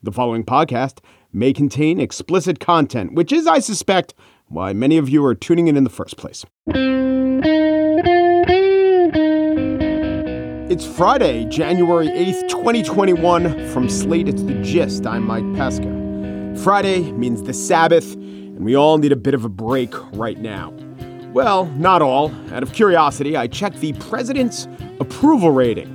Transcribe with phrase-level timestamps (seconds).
[0.00, 0.98] The following podcast
[1.32, 4.14] may contain explicit content, which is, I suspect,
[4.46, 6.44] why many of you are tuning in in the first place.
[10.70, 13.68] It's Friday, January 8th, 2021.
[13.70, 15.04] From Slate, it's The Gist.
[15.04, 16.56] I'm Mike Pesca.
[16.62, 20.72] Friday means the Sabbath, and we all need a bit of a break right now.
[21.32, 22.32] Well, not all.
[22.52, 24.68] Out of curiosity, I checked the president's
[25.00, 25.88] approval rating.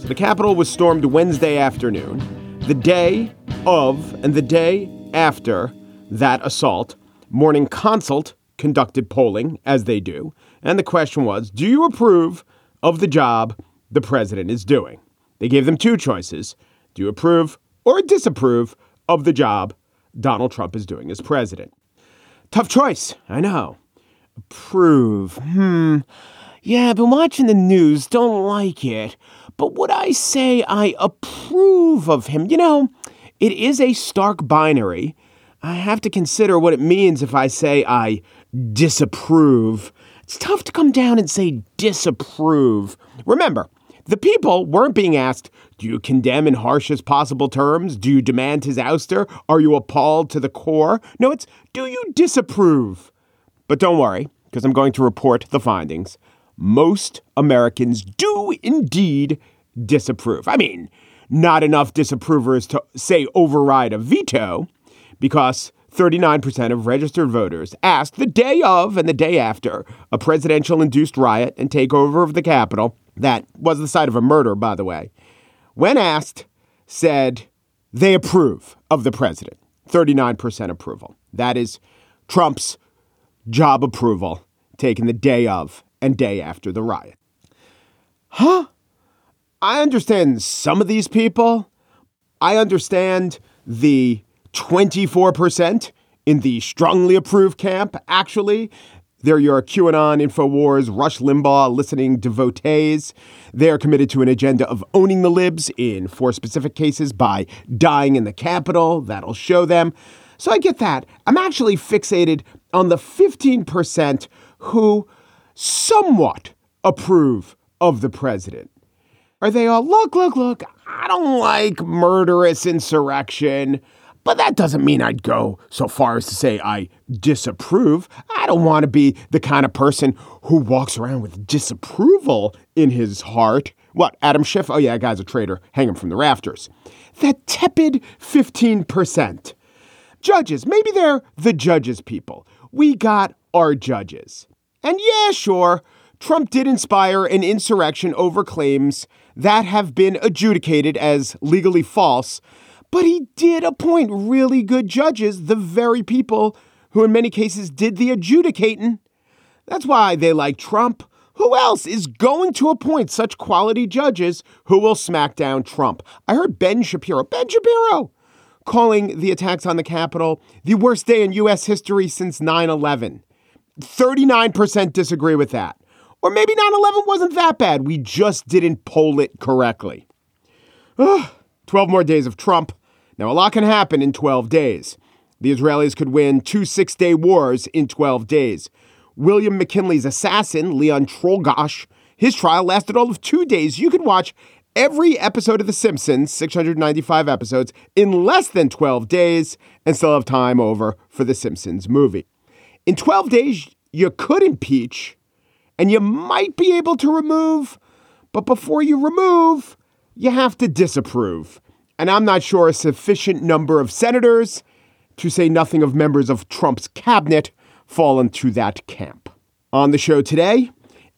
[0.00, 2.42] So the Capitol was stormed Wednesday afternoon.
[2.66, 3.32] The day
[3.66, 5.72] of and the day after
[6.10, 6.96] that assault,
[7.30, 10.34] Morning Consult conducted polling, as they do.
[10.62, 12.44] And the question was Do you approve
[12.82, 13.58] of the job
[13.90, 15.00] the president is doing?
[15.38, 16.56] They gave them two choices
[16.94, 18.76] Do you approve or disapprove
[19.08, 19.74] of the job
[20.18, 21.72] Donald Trump is doing as president?
[22.50, 23.78] Tough choice, I know.
[24.36, 25.38] Approve.
[25.38, 25.98] Hmm.
[26.62, 29.16] Yeah, I've been watching the news, don't like it.
[29.56, 32.46] But would I say I approve of him?
[32.46, 32.90] You know,
[33.40, 35.14] it is a stark binary.
[35.62, 38.22] I have to consider what it means if I say I
[38.72, 39.92] disapprove.
[40.22, 42.96] It's tough to come down and say disapprove.
[43.26, 43.68] Remember,
[44.06, 47.96] the people weren't being asked, do you condemn in harshest possible terms?
[47.96, 49.28] Do you demand his ouster?
[49.48, 51.00] Are you appalled to the core?
[51.18, 53.10] No, it's, do you disapprove?
[53.66, 56.18] But don't worry, because I'm going to report the findings
[56.56, 59.38] most Americans do indeed
[59.84, 60.46] disapprove.
[60.46, 60.88] I mean,
[61.28, 64.68] not enough disapprovers to say override a veto,
[65.20, 70.82] because 39% of registered voters asked the day of and the day after a presidential
[70.82, 74.74] induced riot and takeover of the Capitol, that was the site of a murder, by
[74.74, 75.12] the way,
[75.74, 76.46] when asked,
[76.86, 77.44] said
[77.92, 79.58] they approve of the president.
[79.88, 81.14] 39% approval.
[81.32, 81.78] That is
[82.26, 82.78] Trump's
[83.48, 84.46] job approval
[84.78, 87.16] taken the day of and day after the riot.
[88.28, 88.66] Huh?
[89.64, 91.70] I understand some of these people.
[92.38, 94.22] I understand the
[94.52, 95.90] 24%
[96.26, 98.70] in the strongly approved camp, actually.
[99.22, 103.14] They're your QAnon, InfoWars, Rush Limbaugh listening devotees.
[103.54, 108.16] They're committed to an agenda of owning the libs in four specific cases by dying
[108.16, 109.00] in the Capitol.
[109.00, 109.94] That'll show them.
[110.36, 111.06] So I get that.
[111.26, 112.42] I'm actually fixated
[112.74, 114.28] on the 15%
[114.58, 115.08] who
[115.54, 116.52] somewhat
[116.84, 118.70] approve of the president?
[119.44, 123.78] Are they all, look, look, look, I don't like murderous insurrection,
[124.24, 128.08] but that doesn't mean I'd go so far as to say I disapprove.
[128.38, 132.88] I don't want to be the kind of person who walks around with disapproval in
[132.88, 133.74] his heart.
[133.92, 134.70] What, Adam Schiff?
[134.70, 135.60] Oh, yeah, guy's a traitor.
[135.72, 136.70] Hang him from the rafters.
[137.20, 139.52] That tepid 15%.
[140.22, 142.46] Judges, maybe they're the judges people.
[142.72, 144.46] We got our judges.
[144.82, 145.82] And yeah, sure,
[146.18, 149.06] Trump did inspire an insurrection over claims
[149.36, 152.40] that have been adjudicated as legally false,
[152.90, 156.56] but he did appoint really good judges, the very people
[156.90, 159.00] who in many cases did the adjudicating.
[159.66, 161.02] That's why they like Trump.
[161.34, 166.02] Who else is going to appoint such quality judges who will smack down Trump?
[166.28, 168.12] I heard Ben Shapiro, Ben Shapiro,
[168.64, 171.64] calling the attacks on the Capitol the worst day in U.S.
[171.64, 173.24] history since 9 11.
[173.80, 175.76] 39% disagree with that.
[176.24, 177.86] Or maybe 9 11 wasn't that bad.
[177.86, 180.08] We just didn't poll it correctly.
[180.98, 181.30] Ugh,
[181.66, 182.72] 12 more days of Trump.
[183.18, 184.96] Now, a lot can happen in 12 days.
[185.42, 188.70] The Israelis could win two six day wars in 12 days.
[189.16, 191.84] William McKinley's assassin, Leon Czolgosz,
[192.16, 193.78] his trial lasted all of two days.
[193.78, 194.34] You could watch
[194.74, 200.24] every episode of The Simpsons, 695 episodes, in less than 12 days and still have
[200.24, 202.26] time over for The Simpsons movie.
[202.86, 205.18] In 12 days, you could impeach
[205.78, 207.78] and you might be able to remove,
[208.32, 209.76] but before you remove,
[210.14, 211.60] you have to disapprove.
[211.98, 214.62] And I'm not sure a sufficient number of senators,
[215.16, 217.50] to say nothing of members of Trump's cabinet,
[217.86, 219.28] fall into that camp.
[219.72, 220.70] On the show today,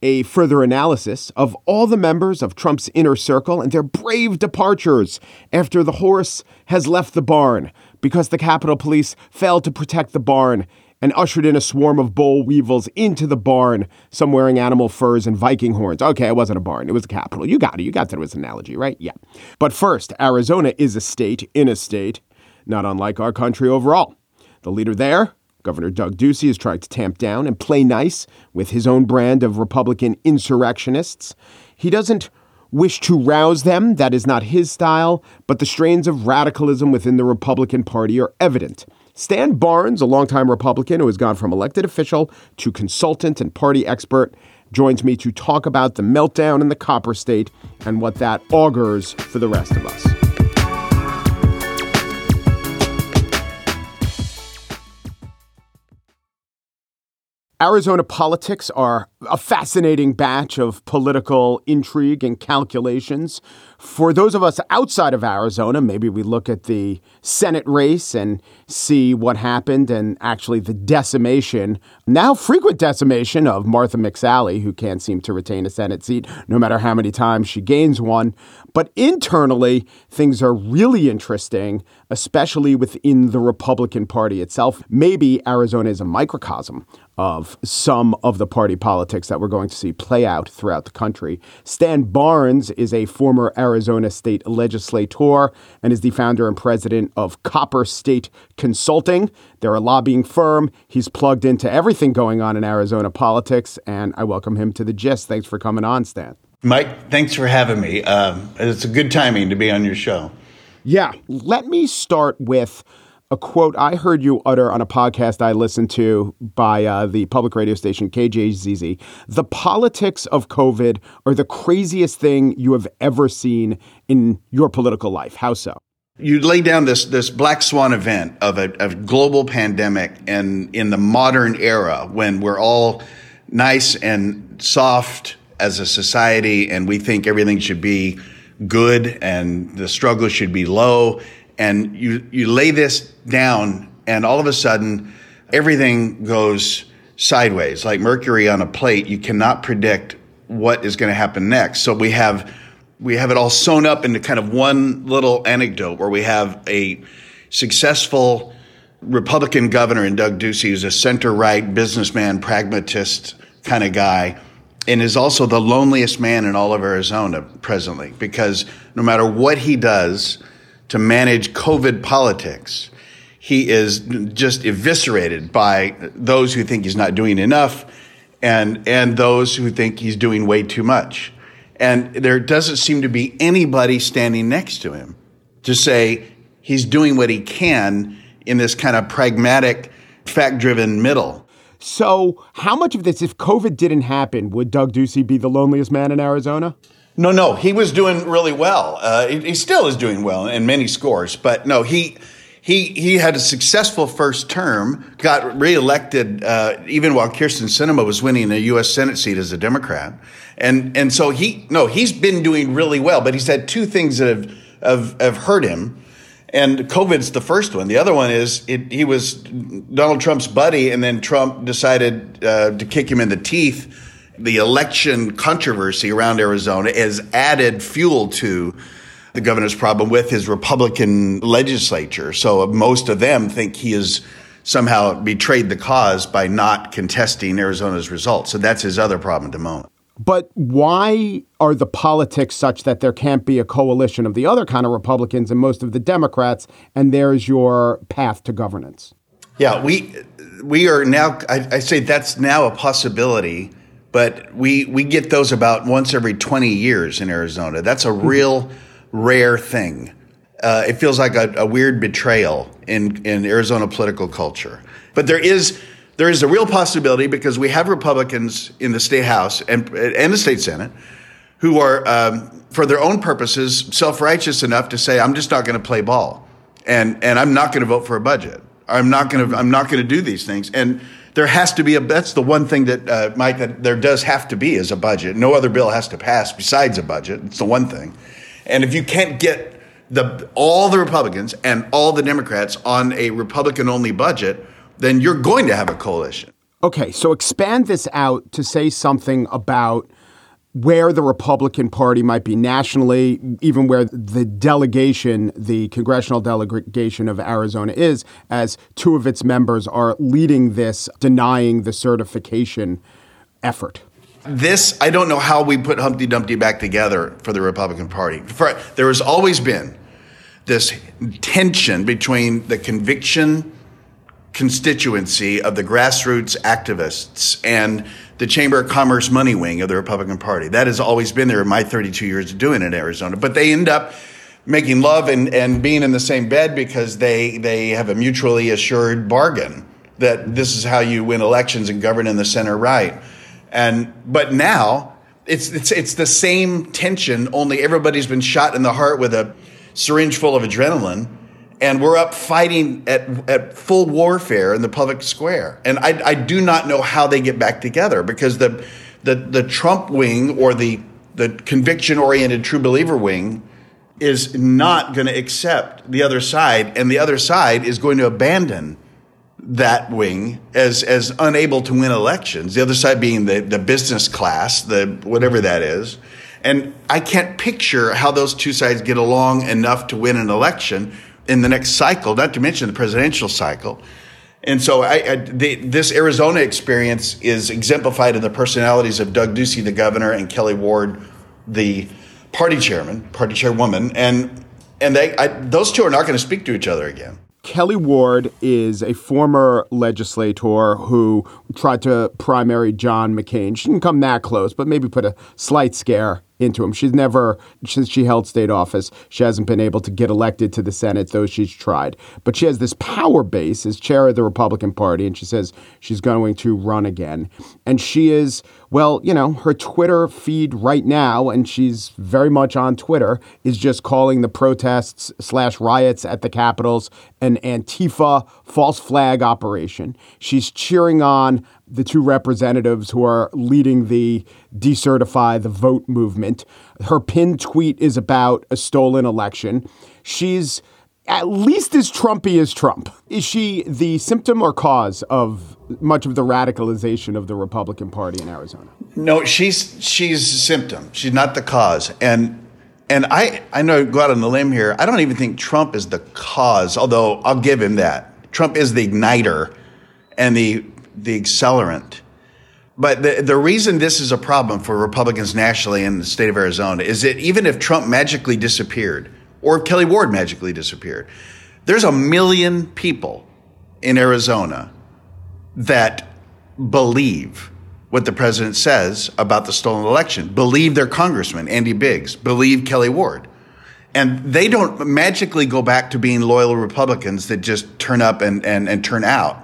[0.02, 5.20] a further analysis of all the members of Trump's inner circle and their brave departures
[5.52, 10.20] after the horse has left the barn because the Capitol Police failed to protect the
[10.20, 10.66] barn
[11.02, 15.26] and ushered in a swarm of boll weevils into the barn, some wearing animal furs
[15.26, 16.02] and Viking horns.
[16.02, 17.48] Okay, it wasn't a barn, it was a Capitol.
[17.48, 17.82] You got it.
[17.82, 18.96] You got that it was an analogy, right?
[18.98, 19.12] Yeah.
[19.58, 22.20] But first, Arizona is a state in a state,
[22.66, 24.14] not unlike our country overall.
[24.62, 25.32] The leader there,
[25.62, 29.42] Governor Doug Ducey, is trying to tamp down and play nice with his own brand
[29.42, 31.34] of Republican insurrectionists.
[31.76, 32.30] He doesn't
[32.70, 33.96] wish to rouse them.
[33.96, 38.34] That is not his style, but the strains of radicalism within the Republican Party are
[38.40, 38.86] evident.
[39.18, 43.86] Stan Barnes, a longtime Republican who has gone from elected official to consultant and party
[43.86, 44.34] expert,
[44.72, 47.50] joins me to talk about the meltdown in the copper state
[47.86, 50.15] and what that augurs for the rest of us.
[57.60, 63.40] Arizona politics are a fascinating batch of political intrigue and calculations.
[63.78, 68.42] For those of us outside of Arizona, maybe we look at the Senate race and
[68.68, 75.00] see what happened and actually the decimation, now frequent decimation of Martha McSally, who can't
[75.00, 78.34] seem to retain a Senate seat no matter how many times she gains one.
[78.76, 84.82] But internally, things are really interesting, especially within the Republican Party itself.
[84.90, 86.86] Maybe Arizona is a microcosm
[87.16, 90.90] of some of the party politics that we're going to see play out throughout the
[90.90, 91.40] country.
[91.64, 95.52] Stan Barnes is a former Arizona state legislator
[95.82, 98.28] and is the founder and president of Copper State
[98.58, 99.30] Consulting.
[99.60, 100.70] They're a lobbying firm.
[100.86, 104.92] He's plugged into everything going on in Arizona politics, and I welcome him to the
[104.92, 105.28] gist.
[105.28, 106.36] Thanks for coming on, Stan.
[106.62, 108.02] Mike, thanks for having me.
[108.02, 110.30] Um, it's a good timing to be on your show.
[110.84, 111.12] Yeah.
[111.28, 112.82] Let me start with
[113.30, 117.26] a quote I heard you utter on a podcast I listened to by uh, the
[117.26, 119.00] public radio station KJZZ.
[119.26, 125.10] The politics of COVID are the craziest thing you have ever seen in your political
[125.10, 125.34] life.
[125.34, 125.76] How so?
[126.18, 130.88] You lay down this this black swan event of a, a global pandemic, and in
[130.88, 133.02] the modern era when we're all
[133.50, 138.18] nice and soft as a society, and we think everything should be
[138.66, 141.20] good and the struggle should be low.
[141.58, 145.12] And you you lay this down and all of a sudden
[145.52, 146.84] everything goes
[147.16, 147.84] sideways.
[147.84, 150.16] Like mercury on a plate you cannot predict
[150.48, 151.80] what is going to happen next.
[151.80, 152.52] So we have
[152.98, 156.62] we have it all sewn up into kind of one little anecdote where we have
[156.66, 157.02] a
[157.50, 158.54] successful
[159.02, 164.40] Republican governor in Doug Ducey, who's a center right businessman, pragmatist kind of guy,
[164.88, 169.58] and is also the loneliest man in all of Arizona presently because no matter what
[169.58, 170.38] he does,
[170.88, 172.90] to manage COVID politics.
[173.38, 177.84] He is just eviscerated by those who think he's not doing enough
[178.42, 181.32] and, and those who think he's doing way too much.
[181.76, 185.16] And there doesn't seem to be anybody standing next to him
[185.62, 186.24] to say
[186.60, 188.16] he's doing what he can
[188.46, 189.92] in this kind of pragmatic,
[190.24, 191.45] fact driven middle.
[191.86, 195.92] So, how much of this, if COVID didn't happen, would Doug Ducey be the loneliest
[195.92, 196.74] man in Arizona?
[197.16, 198.98] No, no, he was doing really well.
[199.00, 202.16] Uh, he, he, still is doing well in many scores, but no, he
[202.60, 208.20] he he had a successful first term, got reelected uh, even while Kyrsten Sinema was
[208.20, 208.90] winning a U.S.
[208.90, 210.12] Senate seat as a Democrat,
[210.58, 213.20] and and so he no, he's been doing really well.
[213.20, 216.02] But he's had two things that have have, have hurt him.
[216.56, 217.86] And COVID's the first one.
[217.86, 222.70] The other one is it, he was Donald Trump's buddy, and then Trump decided uh,
[222.78, 223.92] to kick him in the teeth
[224.38, 228.74] the election controversy around Arizona has added fuel to
[229.32, 232.32] the governor's problem with his Republican legislature.
[232.32, 234.22] So most of them think he has
[234.62, 238.50] somehow betrayed the cause by not contesting Arizona's results.
[238.50, 239.92] So that's his other problem at the moment.
[240.18, 244.64] But why are the politics such that there can't be a coalition of the other
[244.64, 249.12] kind of Republicans and most of the Democrats, and there's your path to governance?
[249.58, 250.14] Yeah, we
[250.62, 251.38] we are now.
[251.48, 253.70] I, I say that's now a possibility
[254.16, 257.82] but we we get those about once every 20 years in Arizona.
[257.82, 258.70] That's a real
[259.12, 260.10] rare thing.
[260.62, 264.82] Uh, it feels like a, a, weird betrayal in in Arizona political culture.
[265.12, 265.78] But there is
[266.16, 270.32] there is a real possibility because we have Republicans in the state house and and
[270.32, 270.90] the state senate
[271.58, 275.64] who are, um, for their own purposes, self righteous enough to say, "I'm just not
[275.64, 276.48] going to play ball,
[276.86, 278.62] and and I'm not going to vote for a budget.
[278.88, 281.00] I'm not going to I'm not going to do these things." And
[281.36, 284.22] there has to be a that's the one thing that uh, mike that there does
[284.22, 287.40] have to be is a budget no other bill has to pass besides a budget
[287.44, 288.16] it's the one thing
[288.64, 289.78] and if you can't get
[290.10, 294.64] the all the republicans and all the democrats on a republican only budget
[294.98, 299.46] then you're going to have a coalition okay so expand this out to say something
[299.50, 300.10] about
[300.76, 307.40] where the Republican Party might be nationally, even where the delegation, the congressional delegation of
[307.40, 313.00] Arizona is, as two of its members are leading this denying the certification
[313.62, 314.02] effort.
[314.44, 318.40] This, I don't know how we put Humpty Dumpty back together for the Republican Party.
[318.40, 319.96] For, there has always been
[320.66, 320.92] this
[321.40, 323.72] tension between the conviction
[324.56, 328.06] constituency of the grassroots activists and
[328.38, 330.68] the Chamber of Commerce money wing of the Republican Party.
[330.68, 333.36] That has always been there in my 32 years of doing it in Arizona.
[333.36, 334.14] But they end up
[334.64, 338.70] making love and, and being in the same bed because they, they have a mutually
[338.70, 339.86] assured bargain
[340.18, 343.20] that this is how you win elections and govern in the center right.
[343.70, 348.94] And but now it's it's it's the same tension, only everybody's been shot in the
[348.94, 349.54] heart with a
[349.92, 351.28] syringe full of adrenaline
[351.80, 355.80] and we're up fighting at, at full warfare in the public square.
[355.84, 358.84] And I, I do not know how they get back together because the,
[359.24, 361.00] the, the Trump wing or the,
[361.34, 363.62] the conviction oriented true believer wing
[364.20, 368.26] is not going to accept the other side, and the other side is going to
[368.26, 368.96] abandon
[369.58, 372.74] that wing as as unable to win elections.
[372.74, 376.18] The other side being the the business class, the whatever that is.
[376.62, 381.14] And I can't picture how those two sides get along enough to win an election
[381.48, 384.00] in the next cycle, not to mention the presidential cycle.
[384.64, 389.54] And so I, I, the, this Arizona experience is exemplified in the personalities of Doug
[389.54, 391.22] Ducey, the governor, and Kelli Ward,
[391.68, 392.08] the
[392.52, 394.64] party chairman, party chairwoman, and
[395.00, 397.38] and they I, those two are not going to speak to each other again.
[397.62, 403.76] Kelli Ward is a former legislator who tried to primary John McCain.
[403.76, 406.92] She didn't come that close, but maybe put a slight scare into him.
[406.92, 410.82] She's never, since she held state office, she hasn't been able to get elected to
[410.82, 412.16] the Senate, though she's tried.
[412.44, 415.72] But she has this power base as chair of the Republican Party, and she says
[416.00, 417.50] she's going to run again.
[417.84, 422.76] And she is, well, you know, her Twitter feed right now, and she's very much
[422.76, 427.10] on Twitter, is just calling the protests slash riots at the Capitals
[427.40, 430.16] an Antifa false flag operation.
[430.38, 434.44] She's cheering on the two representatives who are leading the
[434.76, 436.64] decertify the vote movement.
[437.04, 439.88] Her pinned tweet is about a stolen election.
[440.22, 440.82] She's
[441.28, 443.08] at least as Trumpy as Trump.
[443.28, 448.42] Is she the symptom or cause of much of the radicalization of the Republican Party
[448.42, 448.90] in Arizona?
[449.14, 451.10] No, she's she's a symptom.
[451.12, 452.12] She's not the cause.
[452.20, 452.66] And
[453.08, 454.96] and I I know go out on the limb here.
[454.98, 458.32] I don't even think Trump is the cause, although I'll give him that.
[458.56, 459.76] Trump is the igniter
[460.38, 460.82] and the
[461.14, 462.20] the accelerant.
[462.96, 466.56] But the, the reason this is a problem for Republicans nationally in the state of
[466.56, 471.28] Arizona is that even if Trump magically disappeared or if Kelli Ward magically disappeared,
[471.84, 473.46] there's a million people
[474.00, 474.90] in Arizona
[475.76, 476.26] that
[476.88, 477.70] believe
[478.08, 483.10] what the president says about the stolen election, believe their congressman, Andy Biggs, believe Kelli
[483.10, 483.48] Ward.
[484.16, 488.64] And they don't magically go back to being loyal Republicans that just turn up and,
[488.64, 489.62] and, and turn out.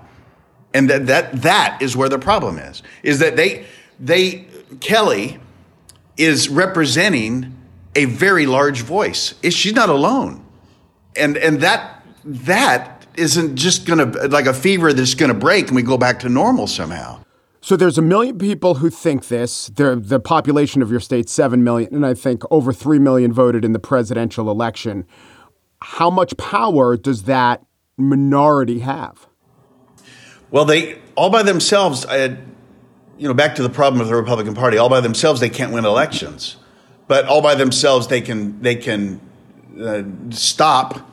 [0.75, 3.65] And that that that is where the problem is is that they
[3.99, 5.41] they Kelli
[6.19, 7.57] is representing
[7.97, 9.33] a very large voice.
[9.43, 10.45] She's not alone.
[11.17, 15.83] And and that that isn't just gonna like a fever that's gonna break and we
[15.83, 17.22] go back to normal somehow
[17.63, 19.69] so there's a million people who think this.
[19.69, 23.65] They're, the population of your state, seven million, and I think over three million voted
[23.65, 25.07] in the presidential election.
[25.81, 27.65] How much power does that
[27.97, 29.29] minority have?
[30.51, 32.37] Well, they all by themselves, I,
[33.17, 34.77] you know, back to the problem of the Republican Party.
[34.77, 36.57] All by themselves, they can't win elections,
[37.07, 39.21] but all by themselves, they can they can
[39.81, 41.09] uh, stop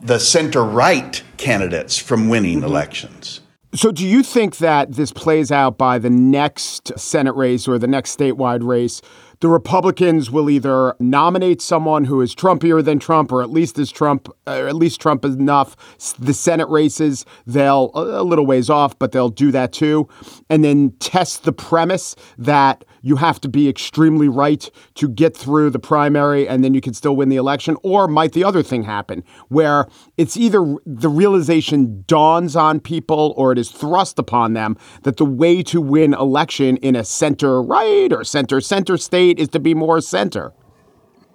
[0.00, 2.66] the center right candidates from winning mm-hmm.
[2.66, 3.41] elections.
[3.74, 7.86] So, do you think that this plays out by the next Senate race or the
[7.86, 9.00] next statewide race?
[9.42, 13.90] the Republicans will either nominate someone who is Trumpier than Trump, or at least as
[13.90, 15.76] Trump, or at least Trump enough.
[16.20, 20.08] The Senate races, they'll a little ways off, but they'll do that too,
[20.48, 25.70] and then test the premise that you have to be extremely right to get through
[25.70, 27.76] the primary, and then you can still win the election.
[27.82, 33.52] Or might the other thing happen, where it's either the realization dawns on people, or
[33.52, 38.12] it is thrust upon them that the way to win election in a center right
[38.12, 40.52] or center center state is to be more center.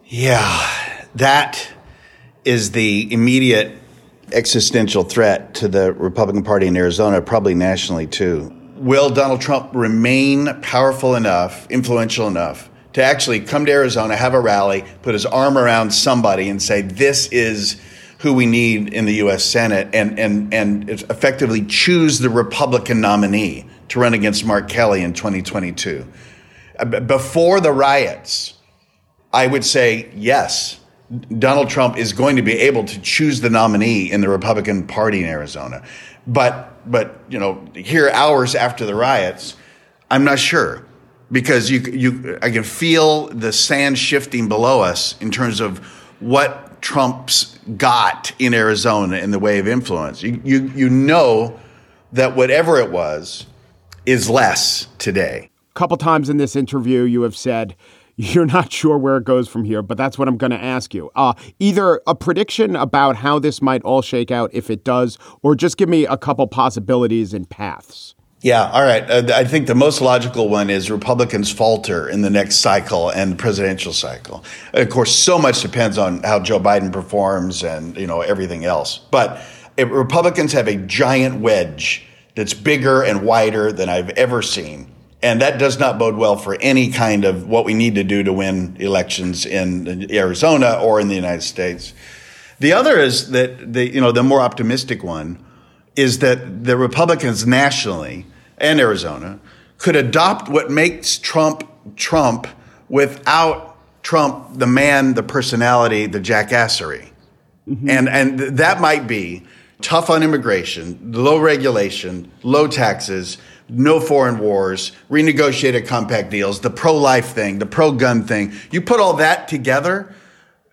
[0.05, 1.69] Yeah, that
[2.45, 3.73] is the immediate
[4.31, 8.56] existential threat to the Republican Party in Arizona, probably nationally too.
[8.77, 14.39] Will Donald Trump remain powerful enough, influential enough to actually come to Arizona, have a
[14.39, 17.79] rally, put his arm around somebody and say, this is
[18.19, 19.43] who we need in the U.S.
[19.43, 25.13] Senate and, and, and effectively choose the Republican nominee to run against Mark Kelly in
[25.13, 26.05] 2022?
[27.07, 28.53] before the riots,
[29.33, 30.79] I would say yes.
[31.39, 35.19] Donald Trump is going to be able to choose the nominee in the Republican Party
[35.19, 35.83] in Arizona.
[36.25, 39.55] But but you know, here hours after the riots,
[40.11, 40.85] I'm not sure
[41.31, 45.79] because you you I can feel the sand shifting below us in terms of
[46.19, 50.21] what Trump's got in Arizona in the way of influence.
[50.21, 51.57] You you you know
[52.11, 53.45] that whatever it was
[54.05, 57.75] is less today A couple times in this interview, you have said
[58.33, 60.93] you're not sure where it goes from here, but that's what I'm going to ask
[60.93, 61.11] you.
[61.15, 65.55] Uh, either a prediction about how this might all shake out if it does, or
[65.55, 68.15] just give me a couple possibilities and paths.
[68.41, 69.09] Yeah, all right.
[69.09, 73.37] Uh, I think the most logical one is Republicans falter in the next cycle and
[73.37, 74.43] presidential cycle.
[74.73, 78.99] Of course, so much depends on how Joe Biden performs and you know everything else.
[79.11, 79.41] But
[79.77, 82.05] Republicans have a giant wedge
[82.35, 84.91] that's bigger and wider than I've ever seen.
[85.21, 88.23] And that does not bode well for any kind of what we need to do
[88.23, 91.93] to win elections in Arizona or in the United States.
[92.59, 95.43] The other is that the you know the more optimistic one
[95.95, 98.25] is that the Republicans nationally
[98.57, 99.39] and Arizona
[99.77, 102.47] could adopt what makes Trump Trump
[102.89, 107.09] without Trump, the man, the personality, the jackassery.
[107.67, 107.89] Mm-hmm.
[107.89, 109.43] And, and that might be
[109.81, 113.37] tough on immigration, low regulation, low taxes,
[113.69, 118.53] no foreign wars, renegotiated compact deals, the pro life thing, the pro gun thing.
[118.71, 120.13] You put all that together,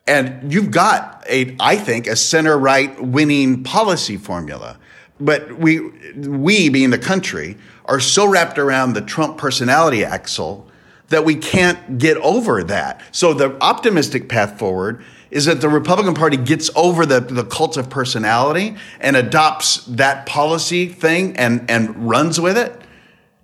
[0.06, 4.78] and you've got a, I think, a center right winning policy formula.
[5.20, 5.80] But we,
[6.16, 10.68] we being the country, are so wrapped around the Trump personality axle
[11.08, 13.00] that we can't get over that.
[13.12, 17.76] So the optimistic path forward is that the Republican Party gets over the, the cult
[17.76, 22.83] of personality and adopts that policy thing and, and runs with it.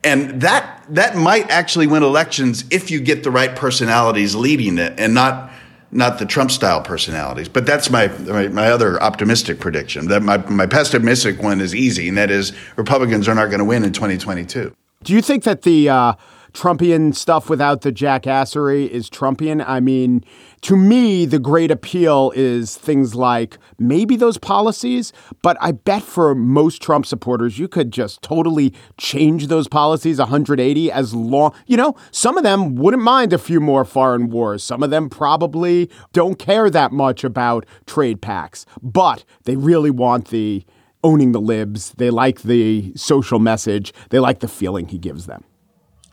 [0.03, 4.99] And that that might actually win elections if you get the right personalities leading it
[4.99, 5.53] and not
[5.93, 7.49] not the Trump style personalities.
[7.49, 10.09] But that's my, my, my other optimistic prediction.
[10.09, 13.65] That my my pessimistic one is easy, and that is Republicans are not going to
[13.65, 14.75] win in 2022.
[15.03, 16.15] Do you think that the uh,
[16.53, 19.65] Trumpian stuff without the jackassery is Trumpian?
[19.67, 20.25] I mean,
[20.63, 26.35] to me, the great appeal is things like maybe those policies, but I bet for
[26.35, 31.97] most Trump supporters, you could just totally change those policies 180 as long, you know,
[32.11, 34.63] some of them wouldn't mind a few more foreign wars.
[34.63, 40.29] Some of them probably don't care that much about trade pacts, but they really want
[40.29, 40.65] the
[41.03, 41.93] owning the libs.
[41.93, 43.93] They like the social message.
[44.11, 45.45] They like the feeling he gives them.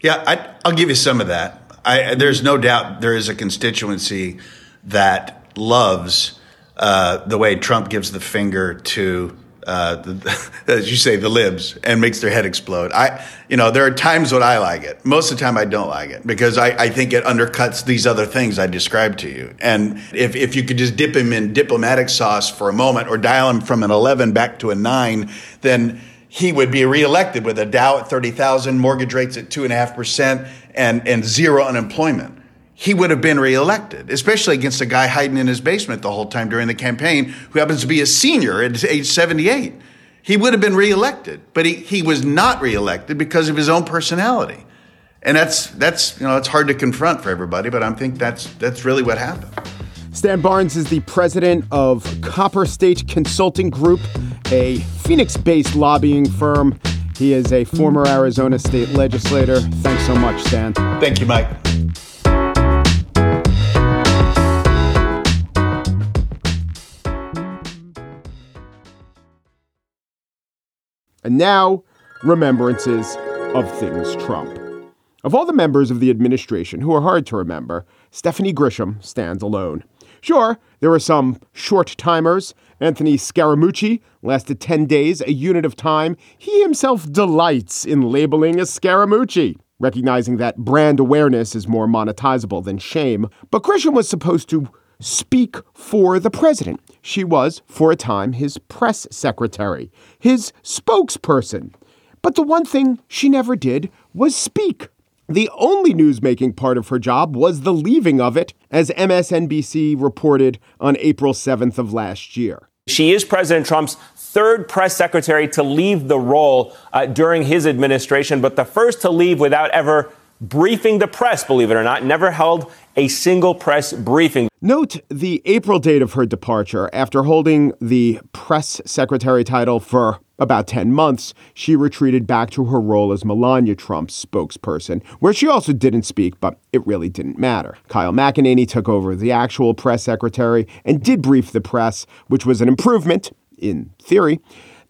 [0.01, 1.61] Yeah, I, will give you some of that.
[1.83, 4.39] I, there's no doubt there is a constituency
[4.83, 6.39] that loves
[6.75, 9.35] uh, the way Trump gives the finger to,
[9.65, 12.91] uh, the, as you say, the libs and makes their head explode.
[12.91, 15.03] I, you know, there are times when I like it.
[15.03, 18.05] Most of the time, I don't like it because I, I think it undercuts these
[18.05, 19.55] other things I described to you.
[19.59, 23.17] And if if you could just dip him in diplomatic sauce for a moment or
[23.17, 26.01] dial him from an 11 back to a nine, then
[26.37, 31.25] he would be reelected with a Dow at 30,000, mortgage rates at 2.5%, and, and
[31.25, 32.37] zero unemployment.
[32.75, 36.27] He would have been reelected, especially against a guy hiding in his basement the whole
[36.27, 39.73] time during the campaign who happens to be a senior at age 78.
[40.21, 43.83] He would have been reelected, but he, he was not reelected because of his own
[43.83, 44.63] personality.
[45.23, 48.45] And that's, that's, you know, it's hard to confront for everybody, but I think that's,
[48.57, 49.55] that's really what happened.
[50.17, 53.99] Stan Barnes is the president of Copper State Consulting Group,
[54.51, 56.79] a Phoenix based lobbying firm.
[57.15, 59.59] He is a former Arizona state legislator.
[59.59, 60.73] Thanks so much, Stan.
[60.73, 61.47] Thank you, Mike.
[71.23, 71.83] And now,
[72.23, 73.15] remembrances
[73.53, 74.57] of things Trump.
[75.23, 79.43] Of all the members of the administration who are hard to remember, Stephanie Grisham stands
[79.43, 79.83] alone.
[80.21, 82.53] Sure, there were some short timers.
[82.79, 86.15] Anthony Scaramucci lasted 10 days, a unit of time.
[86.37, 92.77] He himself delights in labeling a Scaramucci, recognizing that brand awareness is more monetizable than
[92.77, 93.29] shame.
[93.49, 96.81] But Grisham was supposed to speak for the president.
[97.01, 101.73] She was, for a time, his press secretary, his spokesperson.
[102.21, 104.89] But the one thing she never did was speak.
[105.29, 110.57] The only newsmaking part of her job was the leaving of it, as MSNBC reported
[110.79, 112.69] on April 7th of last year.
[112.87, 118.39] She is President Trump's third press secretary to leave the role uh, during his administration,
[118.39, 122.31] but the first to leave without ever briefing the press, believe it or not, never
[122.31, 124.47] held a single press briefing.
[124.61, 126.89] Note the April date of her departure.
[126.93, 132.79] After holding the press secretary title for about 10 months, she retreated back to her
[132.79, 137.77] role as Melania Trump's spokesperson, where she also didn't speak, but it really didn't matter.
[137.89, 142.61] Kayleigh McEnany took over the actual press secretary and did brief the press, which was
[142.61, 144.39] an improvement, in theory.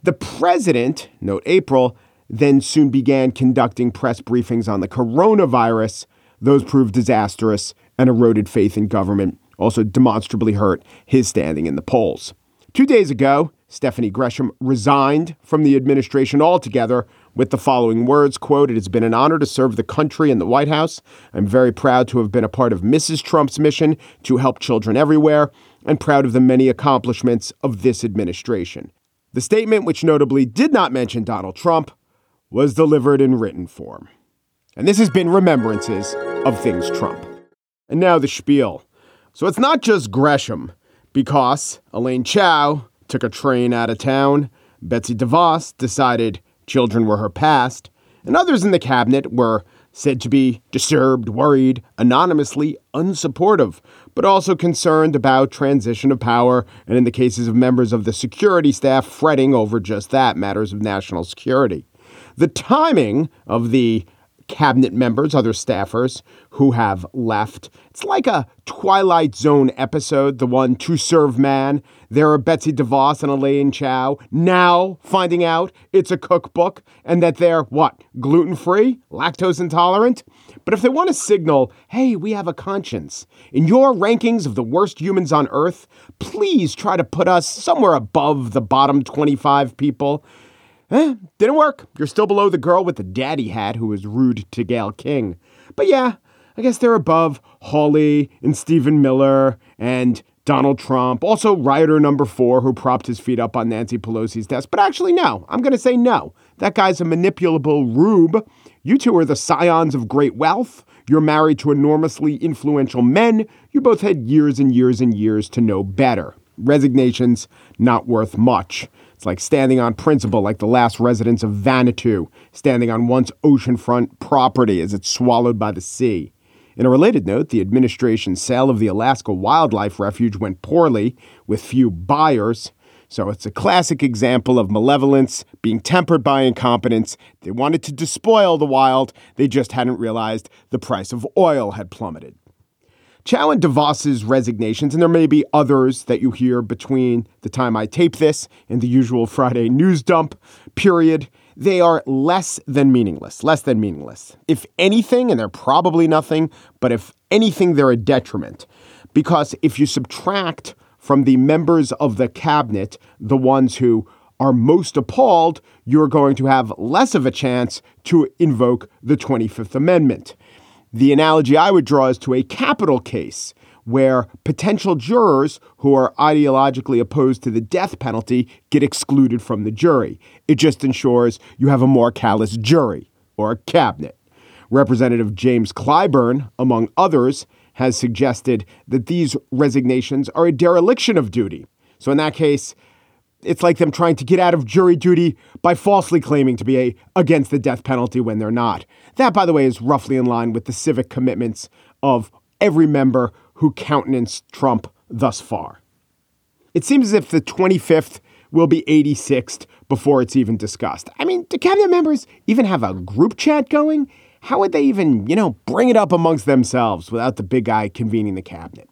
[0.03, 1.97] The president, note April,
[2.29, 6.05] then soon began conducting press briefings on the coronavirus.
[6.41, 11.81] Those proved disastrous and eroded faith in government, also demonstrably hurt his standing in the
[11.81, 12.33] polls.
[12.73, 18.71] Two days ago, Stephanie Grisham resigned from the administration altogether with the following words quote,
[18.71, 21.01] It has been an honor to serve the country and the White House.
[21.34, 23.21] I'm very proud to have been a part of Mrs.
[23.21, 25.51] Trump's mission to help children everywhere
[25.86, 28.91] and proud of the many accomplishments of this administration.
[29.34, 31.91] The statement, which notably did not mention Donald Trump,
[32.49, 34.08] was delivered in written form.
[34.77, 37.25] And this has been Remembrances of Things Trump.
[37.89, 38.84] And now the spiel.
[39.34, 40.73] So it's not just Grisham,
[41.12, 44.49] because Elaine Chao took a train out of town,
[44.81, 47.89] Betsy DeVos decided children were her past,
[48.25, 53.79] and others in the cabinet were said to be disturbed, worried, anonymously unsupportive,
[54.13, 58.13] but also concerned about transition of power, and in the cases of members of the
[58.13, 61.85] security staff, fretting over just that matters of national security.
[62.35, 64.05] The timing of the
[64.47, 67.69] cabinet members, other staffers who have left.
[67.89, 71.81] It's like a Twilight Zone episode, the one to serve man.
[72.10, 77.38] There are Betsy DeVos and Elaine Chao now finding out it's a cookbook and that
[77.38, 78.03] they're what?
[78.19, 78.99] Gluten free?
[79.12, 80.23] Lactose intolerant?
[80.63, 84.55] But if they want to signal, hey, we have a conscience, in your rankings of
[84.55, 85.88] the worst humans on earth,
[86.19, 90.23] please try to put us somewhere above the bottom 25 people.
[90.89, 91.88] Eh, didn't work.
[91.97, 95.38] You're still below the girl with the daddy hat who was rude to Gayle King.
[95.76, 96.15] But yeah,
[96.56, 101.26] I guess they're above Hawley and Stephen Miller and Donald Trump.
[101.26, 104.69] Also, rioter number four who propped his feet up on Nancy Pelosi's desk.
[104.71, 105.45] But actually, no.
[105.50, 106.34] I'm going to say no.
[106.60, 108.47] That guy's a manipulable rube.
[108.82, 110.86] You two are the scions of great wealth.
[111.10, 113.45] You're married to enormously influential men.
[113.71, 116.34] You both had years and years and years to know better.
[116.58, 118.88] Resignations not worth much.
[119.17, 124.19] It's like standing on principle, like the last residents of Vanuatu, standing on once oceanfront
[124.19, 126.32] property as it's swallowed by the sea.
[126.75, 131.15] In a related note, the administration's sale of the Alaska Wildlife Refuge went poorly,
[131.47, 132.71] with few buyers.
[133.10, 137.17] So it's a classic example of malevolence being tempered by incompetence.
[137.41, 141.89] They wanted to despoil the wild, they just hadn't realized the price of oil had
[141.89, 142.36] plummeted.
[143.27, 147.75] Chao and DeVos's resignations, and there may be others that you hear between the time
[147.75, 150.39] I tape this and the usual Friday news dump
[150.75, 153.43] period, they are less than meaningless.
[153.43, 154.37] Less than meaningless.
[154.47, 158.65] If anything, and they're probably nothing, but if anything, they're a detriment.
[159.13, 164.07] Because if you subtract from the members of the cabinet the ones who
[164.39, 169.75] are most appalled, you're going to have less of a chance to invoke the 25th
[169.75, 170.37] Amendment.
[170.93, 176.13] The analogy I would draw is to a capital case where potential jurors who are
[176.19, 180.19] ideologically opposed to the death penalty get excluded from the jury.
[180.47, 184.17] It just ensures you have a more callous jury or a cabinet.
[184.69, 191.65] Representative James Clyburn, among others, has suggested that these resignations are a dereliction of duty.
[192.00, 192.76] So, in that case,
[193.43, 196.78] it's like them trying to get out of jury duty by falsely claiming to be
[196.78, 198.86] a, against the death penalty when they're not.
[199.15, 201.69] That, by the way, is roughly in line with the civic commitments
[202.02, 205.82] of every member who countenanced Trump thus far.
[206.73, 208.19] It seems as if the 25th
[208.52, 211.10] will be 86th before it's even discussed.
[211.17, 214.12] I mean, do cabinet members even have a group chat going?
[214.41, 217.89] How would they even, you know, bring it up amongst themselves without the big guy
[217.89, 218.89] convening the cabinet?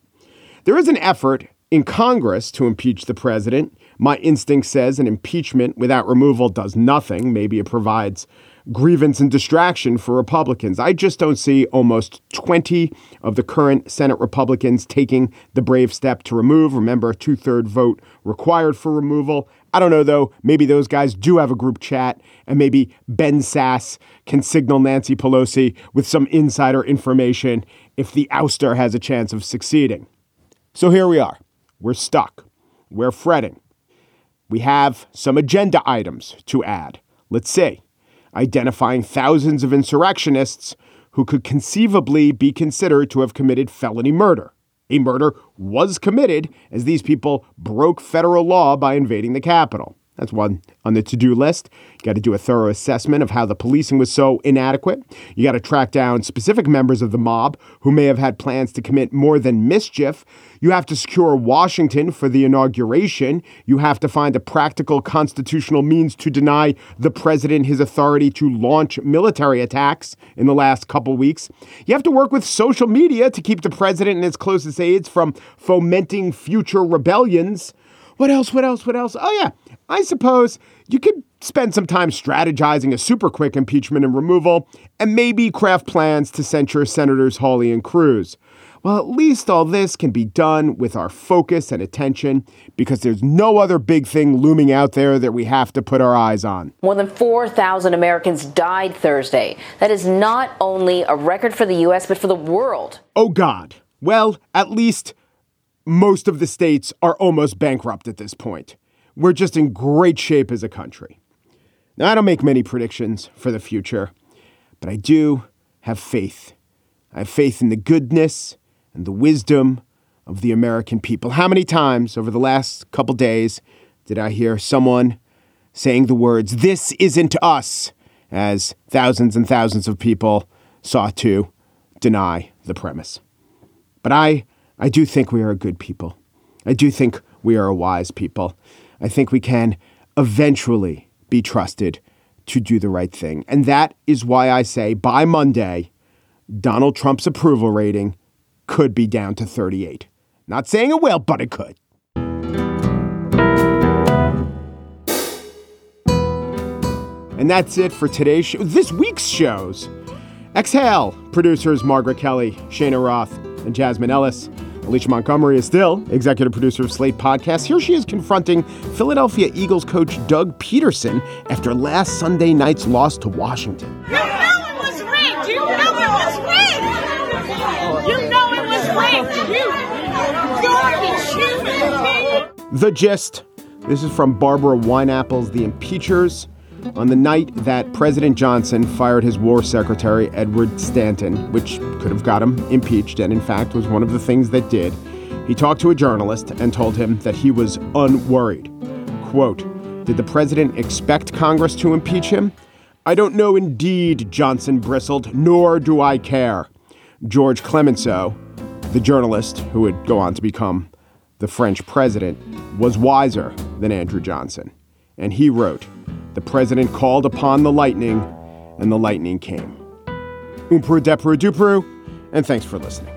[0.63, 3.77] There is an effort in Congress to impeach the president.
[3.97, 7.33] My instinct says an impeachment without removal does nothing.
[7.33, 8.27] Maybe it provides
[8.71, 10.79] grievance and distraction for Republicans.
[10.79, 16.23] I just don't see almost 20 of the current Senate Republicans taking the brave step
[16.23, 16.73] to remove.
[16.73, 19.47] Remember, a two third vote required for removal.
[19.73, 20.33] I don't know, though.
[20.41, 25.15] Maybe those guys do have a group chat, and maybe Ben Sasse can signal Nancy
[25.15, 27.65] Pelosi with some insider information
[27.97, 30.07] if the ouster has a chance of succeeding.
[30.73, 31.37] So here we are.
[31.79, 32.45] We're stuck.
[32.89, 33.59] We're fretting.
[34.49, 36.99] We have some agenda items to add.
[37.29, 37.81] Let's see.
[38.35, 40.75] Identifying thousands of insurrectionists
[41.11, 44.53] who could conceivably be considered to have committed felony murder.
[44.89, 49.97] A murder was committed as these people broke federal law by invading the Capitol.
[50.17, 51.69] That's one on the to do list.
[51.93, 55.03] You got to do a thorough assessment of how the policing was so inadequate.
[55.35, 58.71] You got to track down specific members of the mob who may have had plans
[58.73, 60.23] to commit more than mischief.
[60.61, 63.43] You have to secure Washington for the inauguration.
[63.65, 68.49] You have to find a practical constitutional means to deny the president his authority to
[68.49, 71.49] launch military attacks in the last couple weeks.
[71.85, 75.09] You have to work with social media to keep the president and his closest aides
[75.09, 77.73] from fomenting future rebellions.
[78.17, 78.53] What else?
[78.53, 78.85] What else?
[78.85, 79.15] What else?
[79.19, 79.51] Oh, yeah.
[79.87, 84.67] I suppose you could spend some time strategizing a super quick impeachment and removal
[84.99, 88.37] and maybe craft plans to censure Senators Hawley and Cruz.
[88.81, 92.45] Well, at least all this can be done with our focus and attention
[92.77, 96.15] because there's no other big thing looming out there that we have to put our
[96.15, 96.71] eyes on.
[96.83, 99.57] More than 4,000 Americans died Thursday.
[99.79, 102.99] That is not only a record for the U.S., but for the world.
[103.15, 103.75] Oh, God.
[104.01, 105.15] Well, at least
[105.87, 108.75] most of the states are almost bankrupt at this point.
[109.15, 111.19] We're just in great shape as a country.
[111.97, 114.11] Now, I don't make many predictions for the future,
[114.81, 115.45] but I do
[115.81, 116.53] have faith.
[117.13, 118.57] I have faith in the goodness
[118.93, 119.81] and the wisdom
[120.27, 121.31] of the American people.
[121.31, 123.61] How many times over the last couple days
[124.05, 125.19] did I hear someone
[125.71, 127.91] saying the words, This isn't us,
[128.31, 130.49] as thousands and thousands of people
[130.81, 131.51] sought to
[131.99, 133.19] deny the premise?
[134.01, 134.45] But I,
[134.77, 136.17] I do think we are a good people.
[136.65, 138.57] I do think we are a wise people.
[138.99, 139.77] I think we can
[140.17, 141.99] eventually be trusted
[142.47, 143.43] to do the right thing.
[143.47, 145.91] And that is why I say by Monday,
[146.59, 148.15] Donald Trump's approval rating
[148.67, 150.07] could be down to 38.
[150.47, 151.77] Not saying it will, but it could.
[157.37, 158.63] And that's it for today's show.
[158.63, 159.89] This week's shows.
[160.55, 164.49] Exhale, producers Margaret Kelley, Cheyna Roth, and Jasmine Ellis.
[164.85, 167.65] Alicia Montgomery is still executive producer of Slate Podcast.
[167.65, 168.63] Here she is confronting
[168.95, 173.89] Philadelphia Eagles coach Doug Pederson after last Sunday night's loss to Washington.
[174.07, 175.47] You know it was rigged.
[175.49, 178.07] You know it was rigged.
[178.07, 179.35] You know it was rigged.
[179.51, 179.65] You
[180.61, 182.79] garbage human being.
[182.79, 183.43] The gist.
[183.87, 186.47] This is from Barbara Wineapple's The Impeachers.
[186.93, 192.23] On the night that President Johnson fired his war secretary, Edward Stanton, which could have
[192.23, 194.93] got him impeached, and in fact was one of the things that did,
[195.47, 198.71] he talked to a journalist and told him that he was unworried.
[199.25, 199.65] Quote,
[200.05, 202.51] Did the president expect Congress to impeach him?
[203.05, 206.67] I don't know indeed, Johnson bristled, nor do I care.
[207.27, 208.35] George Clemenceau,
[208.93, 210.89] the journalist who would go on to become
[211.39, 212.37] the French president,
[212.77, 214.71] was wiser than Andrew Johnson.
[215.17, 215.85] And he wrote,
[216.33, 218.21] The president called upon the lightning,
[218.79, 219.77] and the lightning came.
[220.69, 221.85] Umpru depru dupru,
[222.33, 223.14] and thanks for listening.